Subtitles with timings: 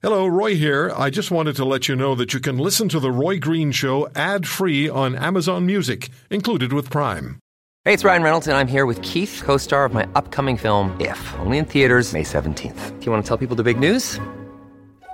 [0.00, 0.92] Hello, Roy here.
[0.96, 3.72] I just wanted to let you know that you can listen to The Roy Green
[3.72, 7.40] Show ad free on Amazon Music, included with Prime.
[7.84, 10.96] Hey, it's Ryan Reynolds, and I'm here with Keith, co star of my upcoming film,
[11.00, 13.00] If, only in theaters, May 17th.
[13.00, 14.20] Do you want to tell people the big news?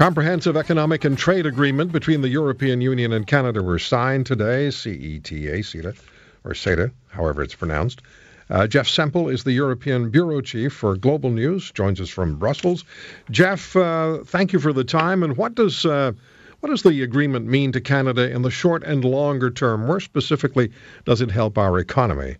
[0.00, 5.62] Comprehensive Economic and Trade Agreement between the European Union and Canada were signed today, CETA,
[5.62, 5.94] CETA,
[6.42, 8.00] or CETA, however it's pronounced.
[8.48, 12.86] Uh, Jeff Semple is the European Bureau Chief for Global News, joins us from Brussels.
[13.30, 15.22] Jeff, uh, thank you for the time.
[15.22, 16.12] And what does uh,
[16.60, 19.84] what does the agreement mean to Canada in the short and longer term?
[19.84, 20.72] More specifically,
[21.04, 22.38] does it help our economy?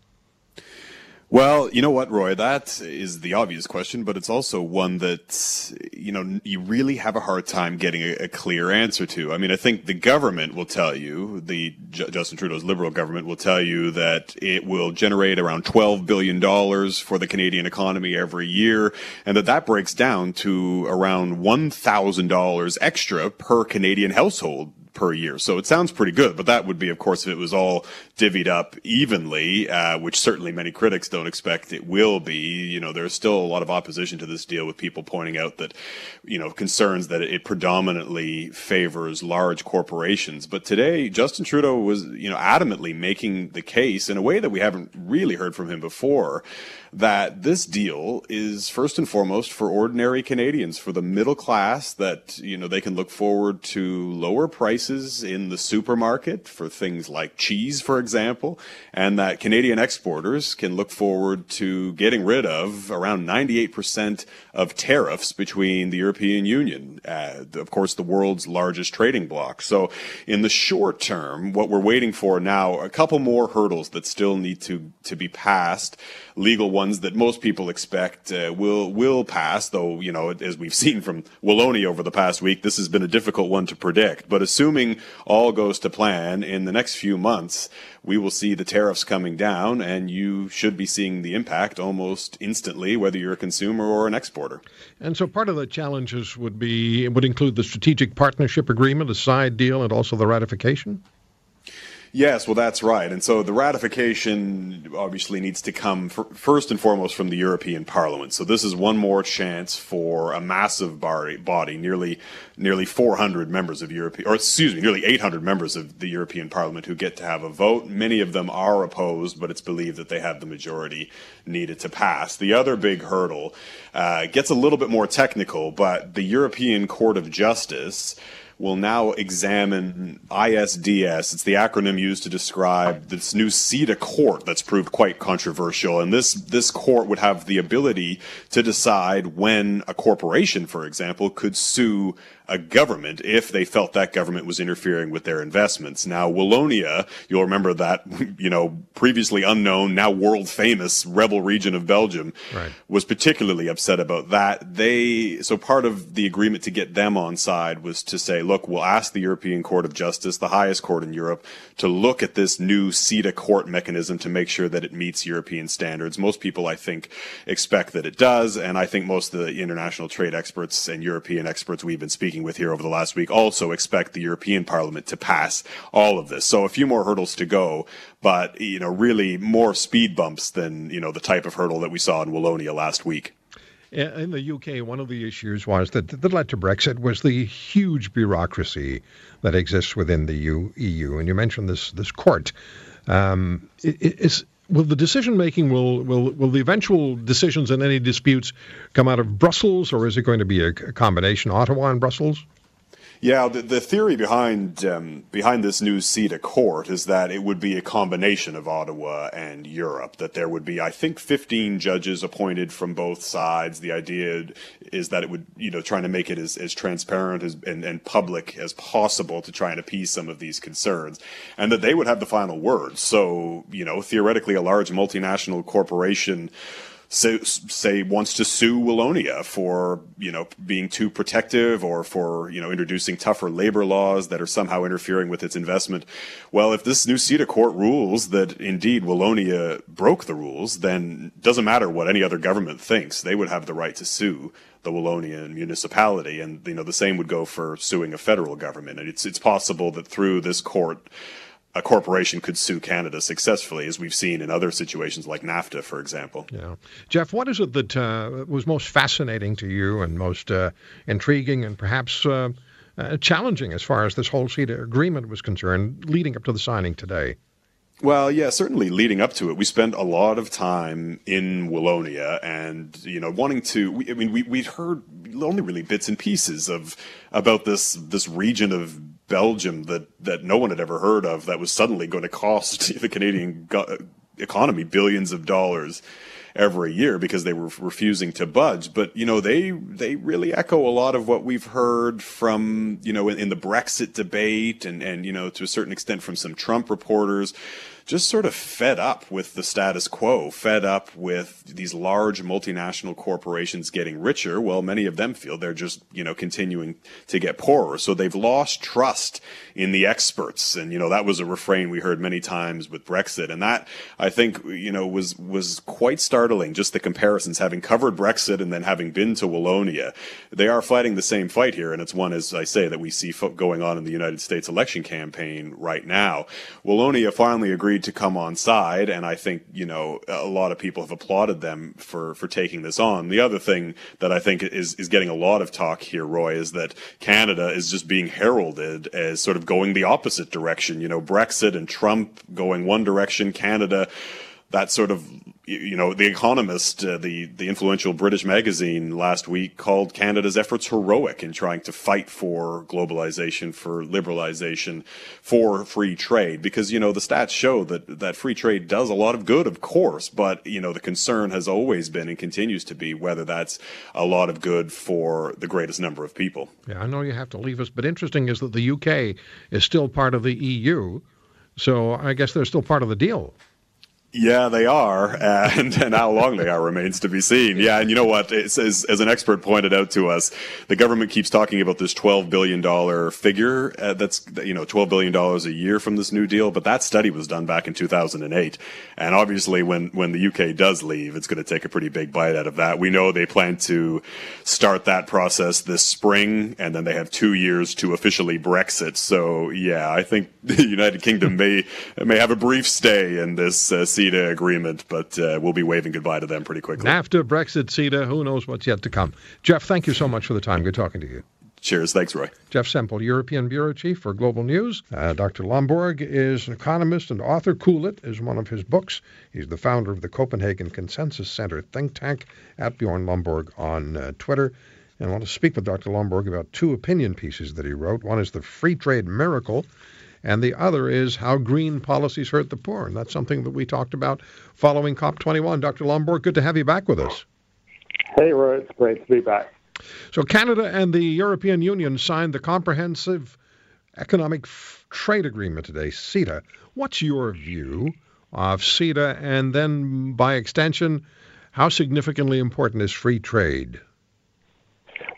[1.32, 2.34] Well, you know what, Roy?
[2.34, 7.14] That is the obvious question, but it's also one that, you know, you really have
[7.14, 9.32] a hard time getting a, a clear answer to.
[9.32, 13.28] I mean, I think the government will tell you, the J- Justin Trudeau's Liberal government
[13.28, 16.40] will tell you that it will generate around $12 billion
[16.94, 18.92] for the Canadian economy every year,
[19.24, 25.38] and that that breaks down to around $1,000 extra per Canadian household per year.
[25.38, 27.86] So it sounds pretty good, but that would be, of course, if it was all
[28.16, 32.36] divvied up evenly, uh, which certainly many critics don't expect it will be.
[32.36, 35.58] You know, there's still a lot of opposition to this deal with people pointing out
[35.58, 35.74] that,
[36.24, 40.46] you know, concerns that it predominantly favors large corporations.
[40.46, 44.50] But today, Justin Trudeau was, you know, adamantly making the case in a way that
[44.50, 46.42] we haven't really heard from him before
[46.92, 52.38] that this deal is first and foremost for ordinary Canadians, for the middle class, that,
[52.38, 57.36] you know, they can look forward to lower prices in the supermarket for things like
[57.36, 58.58] cheese, for example,
[58.94, 65.32] and that Canadian exporters can look forward to getting rid of around 98% of tariffs
[65.32, 69.60] between the European Union, uh, of course, the world's largest trading bloc.
[69.60, 69.90] So
[70.26, 74.36] in the short term, what we're waiting for now, a couple more hurdles that still
[74.36, 75.96] need to, to be passed
[76.40, 79.68] legal ones that most people expect uh, will will pass.
[79.68, 83.02] Though you know, as we've seen from Wallonia over the past week, this has been
[83.02, 84.28] a difficult one to predict.
[84.28, 87.68] But assuming all goes to plan in the next few months,
[88.04, 92.36] we will see the tariffs coming down, and you should be seeing the impact almost
[92.38, 94.62] instantly, whether you're a consumer or an exporter.
[95.00, 99.14] And so, part of the challenges would be would include the strategic partnership agreement, a
[99.14, 101.02] side deal, and also the ratification.
[102.12, 103.12] Yes, well, that's right.
[103.12, 107.84] And so the ratification obviously needs to come for, first and foremost from the European
[107.84, 108.32] Parliament.
[108.32, 112.18] So this is one more chance for a massive body, nearly
[112.56, 116.86] nearly 400 members of Europe, or excuse me, nearly 800 members of the European Parliament
[116.86, 117.86] who get to have a vote.
[117.86, 121.12] Many of them are opposed, but it's believed that they have the majority
[121.46, 122.36] needed to pass.
[122.36, 123.54] The other big hurdle
[123.94, 128.16] uh, gets a little bit more technical, but the European Court of Justice
[128.60, 131.32] will now examine ISDS.
[131.32, 135.98] It's the acronym used to describe this new CETA court that's proved quite controversial.
[135.98, 141.30] And this, this court would have the ability to decide when a corporation, for example,
[141.30, 142.14] could sue
[142.50, 146.04] a government if they felt that government was interfering with their investments.
[146.04, 148.02] Now, Wallonia, you'll remember that,
[148.38, 152.72] you know, previously unknown, now world famous rebel region of Belgium right.
[152.88, 154.74] was particularly upset about that.
[154.74, 158.66] They, so part of the agreement to get them on side was to say, look,
[158.66, 161.44] we'll ask the European Court of Justice, the highest court in Europe,
[161.76, 165.68] to look at this new CETA court mechanism to make sure that it meets European
[165.68, 166.18] standards.
[166.18, 167.10] Most people, I think,
[167.46, 168.56] expect that it does.
[168.56, 172.39] And I think most of the international trade experts and European experts we've been speaking
[172.42, 175.62] with here over the last week also expect the European Parliament to pass
[175.92, 176.44] all of this.
[176.44, 177.86] So a few more hurdles to go,
[178.22, 181.90] but you know, really more speed bumps than you know the type of hurdle that
[181.90, 183.34] we saw in Wallonia last week.
[183.92, 187.44] In the UK, one of the issues was that that led to Brexit was the
[187.44, 189.02] huge bureaucracy
[189.42, 190.36] that exists within the
[190.76, 191.18] EU.
[191.18, 192.52] And you mentioned this this court.
[193.08, 198.52] Um, is will the decision making will will will the eventual decisions in any disputes
[198.92, 202.00] come out of Brussels, or is it going to be a, a combination Ottawa and
[202.00, 202.44] Brussels?
[203.22, 207.60] Yeah, the, the theory behind um, behind this new CETA court is that it would
[207.60, 210.16] be a combination of Ottawa and Europe.
[210.16, 213.80] That there would be, I think, 15 judges appointed from both sides.
[213.80, 214.46] The idea
[214.90, 217.84] is that it would, you know, trying to make it as, as transparent as, and,
[217.84, 221.20] and public as possible to try and appease some of these concerns,
[221.58, 222.96] and that they would have the final word.
[222.96, 226.50] So, you know, theoretically, a large multinational corporation
[227.12, 232.60] say, say wants to sue Wallonia for you know being too protective or for you
[232.60, 236.06] know introducing tougher labor laws that are somehow interfering with its investment.
[236.50, 241.64] Well, if this new CETA court rules that indeed Wallonia broke the rules, then doesn't
[241.64, 244.52] matter what any other government thinks, they would have the right to sue
[244.82, 249.00] the Wallonian municipality, and you know the same would go for suing a federal government.
[249.00, 251.10] And it's it's possible that through this court
[251.74, 256.00] a corporation could sue Canada successfully, as we've seen in other situations like NAFTA, for
[256.00, 256.46] example.
[256.50, 256.76] Yeah.
[257.08, 260.70] Jeff, what is it that uh, was most fascinating to you and most uh,
[261.06, 262.50] intriguing and perhaps uh,
[262.98, 266.58] uh challenging as far as this whole CETA agreement was concerned leading up to the
[266.58, 267.36] signing today?
[268.02, 272.38] Well, yeah, certainly leading up to it, we spent a lot of time in Wallonia
[272.42, 275.02] and, you know, wanting to, we, I mean, we, we'd heard
[275.34, 276.96] only really bits and pieces of,
[277.30, 278.98] about this, this region of
[279.30, 282.92] Belgium that that no one had ever heard of that was suddenly going to cost
[283.00, 283.96] the Canadian go-
[284.36, 286.02] economy billions of dollars
[286.54, 288.92] every year because they were refusing to budge.
[288.94, 293.12] But you know, they they really echo a lot of what we've heard from you
[293.12, 296.36] know in, in, the Brexit debate and and you know to a certain extent from
[296.36, 297.52] some Trump reporters
[298.06, 303.16] just sort of fed up with the status quo, fed up with these large multinational
[303.16, 304.60] corporations getting richer.
[304.60, 306.96] Well, many of them feel they're just, you know, continuing
[307.28, 307.98] to get poorer.
[307.98, 309.40] So they've lost trust
[309.74, 310.76] in the experts.
[310.76, 313.50] And, you know, that was a refrain we heard many times with Brexit.
[313.50, 313.88] And that,
[314.18, 318.72] I think, you know, was, was quite startling, just the comparisons, having covered Brexit and
[318.72, 320.14] then having been to Wallonia.
[320.50, 321.92] They are fighting the same fight here.
[321.92, 324.68] And it's one, as I say, that we see going on in the United States
[324.68, 326.46] election campaign right now.
[326.84, 330.78] Wallonia finally agreed to come on side, and I think you know a lot of
[330.78, 333.28] people have applauded them for for taking this on.
[333.28, 336.54] The other thing that I think is is getting a lot of talk here, Roy,
[336.54, 341.00] is that Canada is just being heralded as sort of going the opposite direction.
[341.00, 344.08] You know, Brexit and Trump going one direction, Canada
[344.70, 345.28] that sort of
[345.70, 350.88] you know, The Economist, uh, the the influential British magazine last week called Canada's efforts
[350.88, 355.04] heroic in trying to fight for globalization, for liberalization,
[355.40, 356.60] for free trade.
[356.60, 359.66] Because you know the stats show that that free trade does a lot of good,
[359.66, 363.44] of course, but you know the concern has always been and continues to be whether
[363.44, 363.78] that's
[364.14, 366.68] a lot of good for the greatest number of people.
[366.88, 369.36] Yeah, I know you have to leave us, but interesting is that the UK
[369.70, 371.20] is still part of the EU,
[371.76, 373.54] so I guess they're still part of the deal.
[374.32, 377.78] Yeah, they are, and, and how long they are remains to be seen.
[377.78, 378.52] Yeah, and you know what?
[378.52, 380.52] It's, as, as an expert pointed out to us,
[380.86, 383.92] the government keeps talking about this twelve billion dollar figure.
[383.98, 387.02] Uh, that's you know twelve billion dollars a year from this new deal, but that
[387.02, 388.78] study was done back in two thousand and eight,
[389.16, 392.32] and obviously when when the UK does leave, it's going to take a pretty big
[392.32, 393.00] bite out of that.
[393.00, 394.22] We know they plan to
[394.62, 399.16] start that process this spring, and then they have two years to officially Brexit.
[399.16, 401.84] So yeah, I think the United Kingdom may
[402.24, 403.90] may have a brief stay in this.
[403.90, 407.08] Uh, CETA agreement, but uh, we'll be waving goodbye to them pretty quickly.
[407.08, 409.32] After Brexit, CETA, who knows what's yet to come.
[409.62, 410.82] Jeff, thank you so much for the time.
[410.82, 411.42] Good talking to you.
[411.80, 412.12] Cheers.
[412.12, 412.50] Thanks, Roy.
[412.68, 415.02] Jeff Semple, European Bureau Chief for Global News.
[415.10, 415.62] Uh, Dr.
[415.62, 417.74] Lomborg is an economist and author.
[417.74, 419.22] Cool It is one of his books.
[419.54, 422.44] He's the founder of the Copenhagen Consensus Center think tank
[422.76, 424.74] at Bjorn Lomborg on uh, Twitter.
[425.18, 426.10] And I want to speak with Dr.
[426.10, 428.22] Lomborg about two opinion pieces that he wrote.
[428.22, 429.86] One is The Free Trade Miracle,
[430.42, 433.06] and the other is how green policies hurt the poor.
[433.06, 434.42] And that's something that we talked about
[434.74, 435.80] following COP21.
[435.80, 436.04] Dr.
[436.04, 437.44] Lomborg, good to have you back with us.
[438.38, 439.72] Hey, Roy, it's great to be back.
[440.32, 443.58] So, Canada and the European Union signed the Comprehensive
[444.16, 444.66] Economic
[445.10, 446.62] Trade Agreement today, CETA.
[446.94, 448.12] What's your view
[448.52, 451.26] of CETA, and then by extension,
[451.70, 454.00] how significantly important is free trade?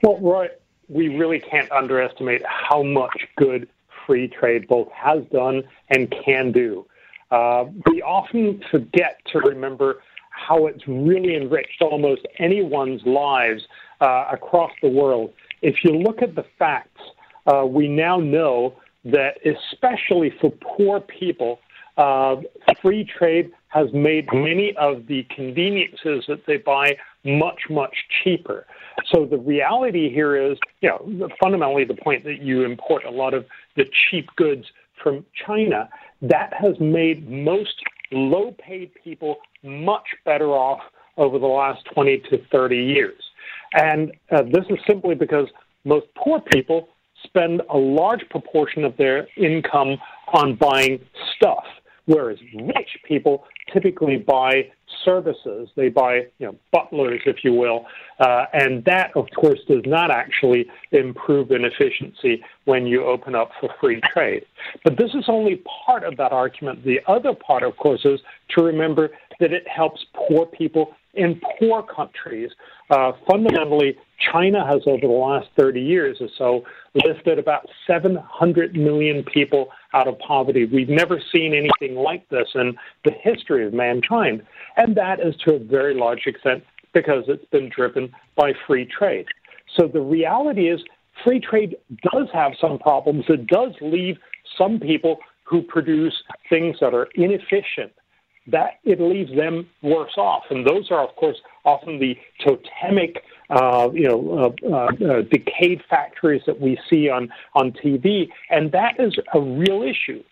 [0.03, 0.49] Well, Roy,
[0.89, 3.69] we really can't underestimate how much good
[4.07, 6.87] free trade both has done and can do.
[7.31, 13.63] Uh, we often forget to remember how it's really enriched almost anyone's lives
[14.01, 15.33] uh, across the world.
[15.63, 17.01] If you look at the facts,
[17.47, 21.61] uh, we now know that especially for poor people,
[21.97, 22.37] uh,
[22.81, 28.67] free trade has made many of the conveniences that they buy much, much cheaper.
[29.13, 33.35] So the reality here is, you know, fundamentally the point that you import a lot
[33.35, 34.65] of the cheap goods
[35.03, 35.89] from China,
[36.21, 37.75] that has made most
[38.13, 40.81] low paid people much better off
[41.17, 43.23] over the last 20 to 30 years.
[43.75, 45.49] And uh, this is simply because
[45.85, 46.89] most poor people
[47.25, 49.97] spend a large proportion of their income
[50.35, 51.01] on buying
[51.37, 51.65] stuff,
[52.07, 54.71] whereas rich people typically buy
[55.05, 55.69] services.
[55.77, 57.87] They buy, you know, butlers, if you will,
[58.21, 63.51] uh, and that, of course, does not actually improve in efficiency when you open up
[63.61, 64.45] for free trade.
[64.85, 66.85] But this is only part of that argument.
[66.85, 68.21] The other part, of course, is
[68.51, 72.51] to remember that it helps poor people in poor countries.
[72.91, 73.97] Uh, fundamentally,
[74.33, 76.65] China has, over the last 30 years or so,
[76.95, 80.65] lifted about 700 million people out of poverty.
[80.65, 84.43] We've never seen anything like this in the history of mankind.
[84.77, 86.65] And that is to a very large extent
[86.95, 89.27] because it's been driven by free trade.
[89.77, 90.81] So the reality is,
[91.25, 91.77] free trade
[92.13, 93.25] does have some problems.
[93.29, 94.19] It does leave
[94.57, 97.93] some people who produce things that are inefficient
[98.47, 100.45] that it leaves them worse off.
[100.51, 105.83] And those are, of course, often the totemic, uh, you know, uh, uh, uh, decayed
[105.89, 108.29] factories that we see on, on TV.
[108.51, 110.23] And that is a real issue.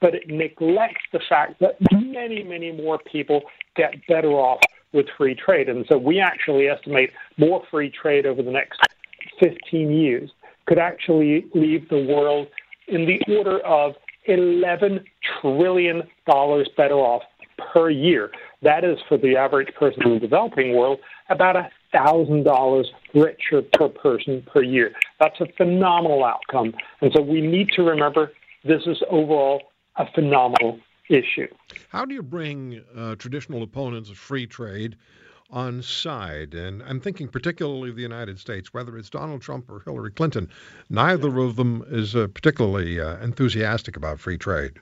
[0.00, 3.42] But it neglects the fact that many, many more people
[3.74, 4.60] get better off
[4.92, 5.68] with free trade.
[5.68, 8.80] And so we actually estimate more free trade over the next
[9.40, 10.30] 15 years
[10.66, 12.46] could actually leave the world
[12.86, 13.94] in the order of
[14.28, 15.04] $11
[15.40, 16.02] trillion
[16.76, 17.22] better off
[17.72, 18.30] per year.
[18.62, 20.98] That is for the average person in the developing world
[21.28, 24.92] about a thousand dollars richer per person per year.
[25.20, 26.74] That's a phenomenal outcome.
[27.00, 28.32] And so we need to remember
[28.64, 29.62] this is overall
[29.96, 31.48] a phenomenal issue.
[31.88, 34.96] How do you bring uh, traditional opponents of free trade
[35.50, 36.54] on side?
[36.54, 40.48] And I'm thinking particularly of the United States, whether it's Donald Trump or Hillary Clinton.
[40.90, 44.74] Neither of them is uh, particularly uh, enthusiastic about free trade.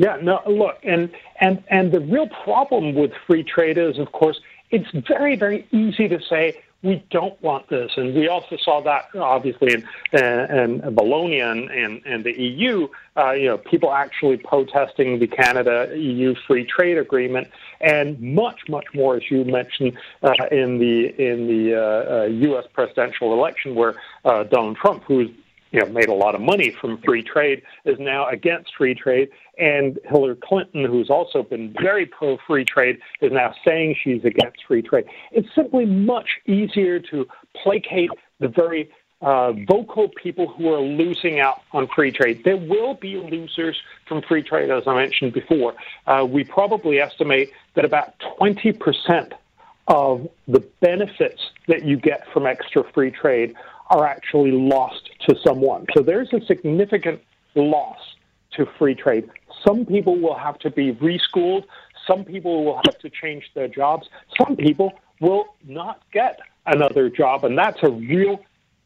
[0.00, 1.10] Yeah, no, look, and
[1.42, 4.40] and and the real problem with free trade is, of course,
[4.70, 9.10] it's very very easy to say we don't want this, and we also saw that
[9.14, 12.88] obviously in in, in Wallonia and, and, and the EU.
[13.14, 17.48] Uh, you know, people actually protesting the Canada EU free trade agreement,
[17.82, 19.92] and much much more, as you mentioned,
[20.22, 22.64] uh, in the in the uh, U.S.
[22.64, 25.28] Uh, presidential election, where uh, Donald Trump, who's
[25.70, 29.28] you know, made a lot of money from free trade, is now against free trade.
[29.58, 34.64] And Hillary Clinton, who's also been very pro free trade, is now saying she's against
[34.66, 35.04] free trade.
[35.32, 37.26] It's simply much easier to
[37.62, 38.10] placate
[38.40, 38.90] the very
[39.22, 42.42] uh, vocal people who are losing out on free trade.
[42.44, 45.74] There will be losers from free trade, as I mentioned before.
[46.06, 49.32] Uh, we probably estimate that about 20%
[49.88, 53.54] of the benefits that you get from extra free trade
[53.90, 55.86] are actually lost to someone.
[55.94, 57.20] So there's a significant
[57.54, 57.98] loss
[58.52, 59.28] to free trade.
[59.66, 61.66] Some people will have to be reschooled.
[62.06, 64.08] Some people will have to change their jobs.
[64.40, 68.40] Some people will not get another job, and that's a real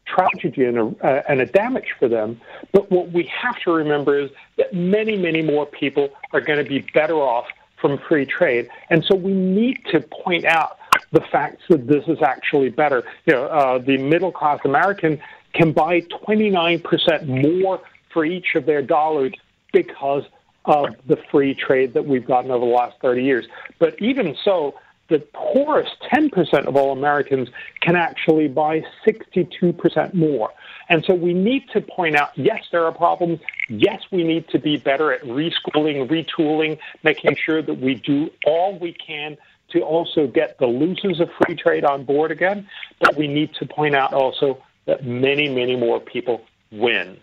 [0.05, 2.39] tragedy and a, uh, and a damage for them.
[2.71, 6.69] But what we have to remember is that many, many more people are going to
[6.69, 7.45] be better off
[7.79, 8.69] from free trade.
[8.89, 10.77] And so we need to point out
[11.15, 13.03] the fact that this is actually better.
[13.25, 15.19] You know, uh, the middle class American
[15.53, 17.81] can buy 29% more
[18.11, 19.33] for each of their dollars
[19.71, 20.23] because
[20.65, 23.45] of the free trade that we've gotten over the last 30 years.
[23.79, 24.75] But even so,
[25.07, 27.47] the poorest 10% of all Americans
[27.79, 30.51] can actually buy 62% more.
[30.89, 33.39] And so we need to point out yes, there are problems.
[33.69, 38.77] Yes, we need to be better at reschooling, retooling, making sure that we do all
[38.77, 39.37] we can
[39.71, 42.67] to also get the losers of free trade on board again.
[42.99, 46.41] But we need to point out also that many, many more people
[46.71, 47.17] win.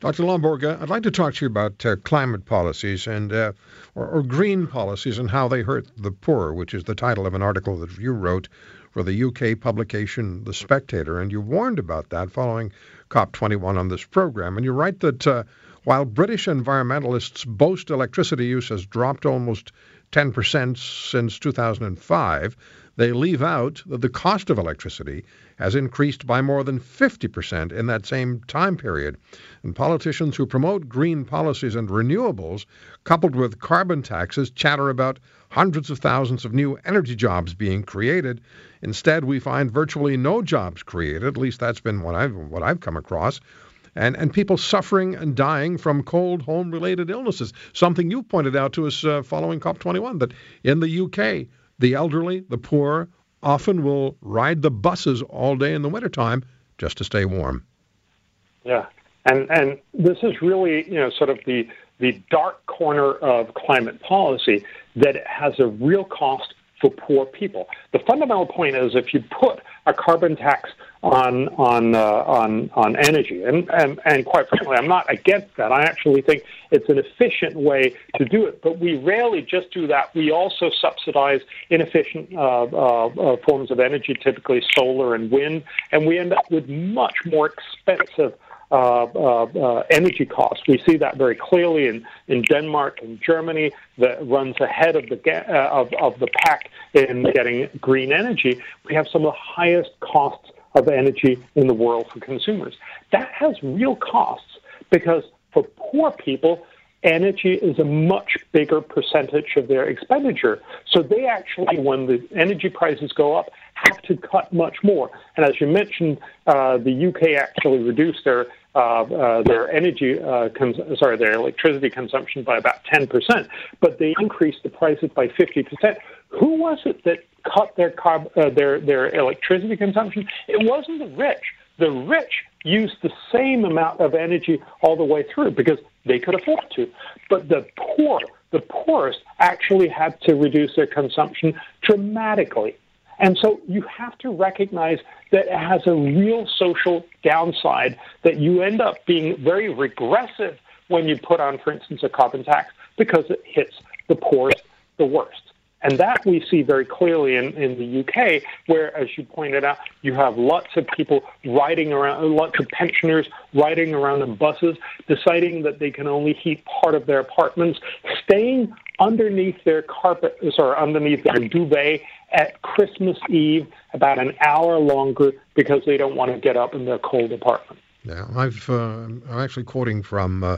[0.00, 0.22] Dr.
[0.22, 3.52] Lomborg, I'd like to talk to you about uh, climate policies and uh,
[3.96, 7.34] or, or, green policies and how they hurt the poor, which is the title of
[7.34, 8.48] an article that you wrote
[8.92, 12.72] for the UK publication The Spectator, and you warned about that following
[13.10, 14.56] COP21 on this program.
[14.56, 15.42] And you write that uh,
[15.84, 19.72] while British environmentalists boast electricity use has dropped almost
[20.12, 20.76] 10%
[21.10, 22.56] since 2005,
[22.96, 25.24] they leave out that the cost of electricity
[25.56, 29.16] has increased by more than 50% in that same time period.
[29.62, 32.66] And politicians who promote green policies and renewables,
[33.04, 38.40] coupled with carbon taxes, chatter about hundreds of thousands of new energy jobs being created.
[38.82, 41.24] Instead, we find virtually no jobs created.
[41.24, 43.40] At least that's been what I've what I've come across.
[43.98, 47.52] And, and people suffering and dying from cold home related illnesses.
[47.72, 51.48] Something you pointed out to us uh, following COP21 that in the UK,
[51.80, 53.08] the elderly, the poor,
[53.42, 56.44] often will ride the buses all day in the wintertime
[56.78, 57.64] just to stay warm.
[58.64, 58.86] Yeah.
[59.26, 64.00] And and this is really, you know, sort of the the dark corner of climate
[64.00, 64.64] policy
[64.94, 67.68] that it has a real cost for poor people.
[67.92, 70.70] The fundamental point is if you put a carbon tax
[71.02, 75.70] on on uh, on on energy, and, and and quite frankly, I'm not against that.
[75.70, 78.62] I actually think it's an efficient way to do it.
[78.62, 80.14] But we rarely just do that.
[80.14, 81.40] We also subsidize
[81.70, 85.62] inefficient uh, uh, uh forms of energy, typically solar and wind,
[85.92, 88.34] and we end up with much more expensive
[88.70, 90.64] uh, uh, uh, energy costs.
[90.68, 95.18] We see that very clearly in, in Denmark and Germany that runs ahead of the
[95.26, 98.60] uh, of, of the pack in getting green energy.
[98.84, 102.74] We have some of the highest costs of energy in the world for consumers.
[103.12, 104.58] That has real costs
[104.90, 106.64] because for poor people,
[107.02, 110.60] energy is a much bigger percentage of their expenditure.
[110.90, 115.10] So they actually, when the energy prices go up, have to cut much more.
[115.36, 120.50] And as you mentioned, uh, the UK actually reduced their uh, uh, their energy, uh,
[120.50, 123.48] cons- sorry, their electricity consumption by about 10%,
[123.80, 125.96] but they increased the prices by 50%.
[126.28, 130.28] Who was it that cut their carb- uh, their their electricity consumption?
[130.46, 131.42] It wasn't the rich.
[131.78, 136.34] The rich used the same amount of energy all the way through because they could
[136.34, 136.90] afford to.
[137.30, 142.76] But the poor, the poorest, actually had to reduce their consumption dramatically.
[143.20, 144.98] And so you have to recognize
[145.32, 151.06] that it has a real social downside that you end up being very regressive when
[151.06, 153.74] you put on, for instance, a carbon tax because it hits
[154.08, 154.62] the poorest
[154.98, 155.47] the worst.
[155.82, 159.78] And that we see very clearly in, in the UK, where, as you pointed out,
[160.02, 165.62] you have lots of people riding around, lots of pensioners riding around in buses, deciding
[165.62, 167.78] that they can only heat part of their apartments,
[168.24, 172.00] staying underneath their carpet, sorry, underneath their duvet
[172.32, 176.84] at Christmas Eve about an hour longer because they don't want to get up in
[176.84, 177.80] their cold apartment.
[178.04, 180.56] Yeah, I've uh, I'm actually quoting from uh,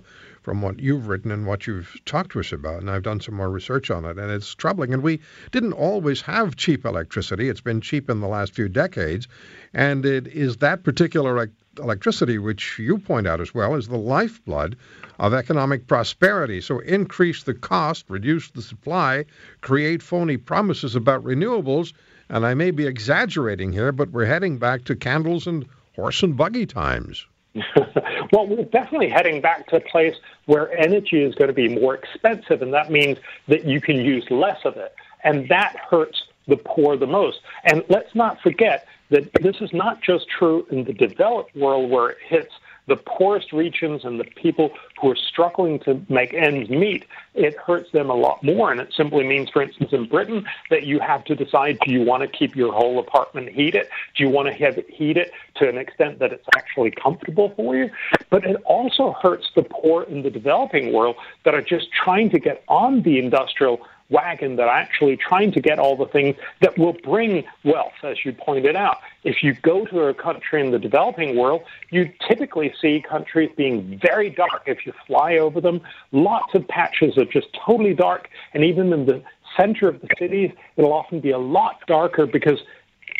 [0.51, 3.37] from what you've written and what you've talked to us about, and I've done some
[3.37, 4.93] more research on it, and it's troubling.
[4.93, 5.21] And we
[5.53, 9.29] didn't always have cheap electricity; it's been cheap in the last few decades,
[9.73, 14.77] and it is that particular electricity, which you point out as well, is the lifeblood
[15.21, 16.61] of economic prosperity.
[16.61, 19.27] So increase the cost, reduce the supply,
[19.61, 21.93] create phony promises about renewables.
[22.29, 25.65] And I may be exaggerating here, but we're heading back to candles and
[25.95, 27.25] horse and buggy times.
[28.33, 30.15] well, we're definitely heading back to a place
[30.47, 34.25] where energy is going to be more expensive, and that means that you can use
[34.31, 34.95] less of it.
[35.25, 37.41] And that hurts the poor the most.
[37.65, 42.11] And let's not forget that this is not just true in the developed world where
[42.11, 42.53] it hits
[42.91, 47.93] the poorest regions and the people who are struggling to make ends meet, it hurts
[47.93, 48.73] them a lot more.
[48.73, 52.03] And it simply means, for instance, in Britain, that you have to decide do you
[52.03, 53.87] want to keep your whole apartment heated?
[54.17, 57.77] Do you want to have it heated to an extent that it's actually comfortable for
[57.77, 57.91] you?
[58.29, 62.41] But it also hurts the poor in the developing world that are just trying to
[62.41, 66.77] get on the industrial wagon that are actually trying to get all the things that
[66.77, 68.99] will bring wealth, as you pointed out.
[69.25, 73.99] If you go to a country in the developing world, you typically see countries being
[74.03, 74.63] very dark.
[74.67, 75.81] If you fly over them,
[76.13, 79.23] lots of patches are just totally dark, and even in the
[79.57, 82.61] center of the cities, it'll often be a lot darker because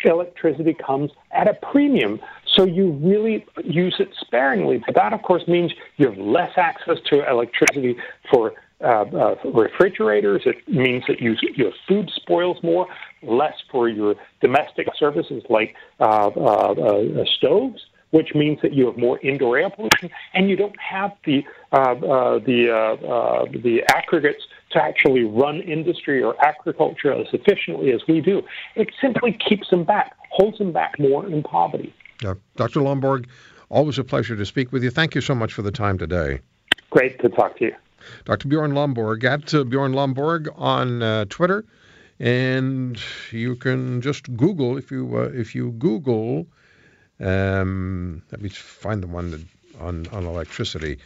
[0.03, 2.19] electricity comes at a premium.
[2.47, 4.81] So you really use it sparingly.
[4.85, 7.97] But that, of course, means you have less access to electricity
[8.31, 10.41] for uh, uh, refrigerators.
[10.45, 12.87] It means that you, your food spoils more,
[13.21, 18.97] less for your domestic services like uh, uh, uh stoves, which means that you have
[18.97, 25.23] more indoor air pollution, and you don't have the uh, the the aggregates to actually
[25.23, 28.41] run industry or agriculture as efficiently as we do.
[28.75, 31.93] It simply keeps them back, holds them back more in poverty.
[32.23, 32.35] Yeah.
[32.55, 32.79] Dr.
[32.79, 33.25] Lomborg,
[33.69, 34.89] always a pleasure to speak with you.
[34.89, 36.39] Thank you so much for the time today.
[36.89, 37.75] Great to talk to you.
[38.25, 38.47] Dr.
[38.47, 41.65] Bjorn Lomborg at uh, Bjorn Lomborg on uh, Twitter,
[42.19, 42.99] and
[43.31, 46.47] you can just Google if you uh, if you Google.
[47.19, 49.41] Um, let me find the one that,
[49.79, 50.97] on on electricity.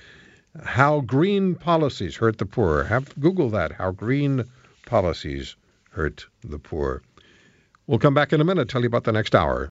[0.64, 2.84] How green policies hurt the poor.
[2.84, 3.74] Have Google that.
[3.74, 4.46] How green
[4.86, 5.56] policies
[5.92, 7.02] hurt the poor.
[7.88, 8.70] We'll come back in a minute.
[8.70, 9.64] Tell you about the next hour.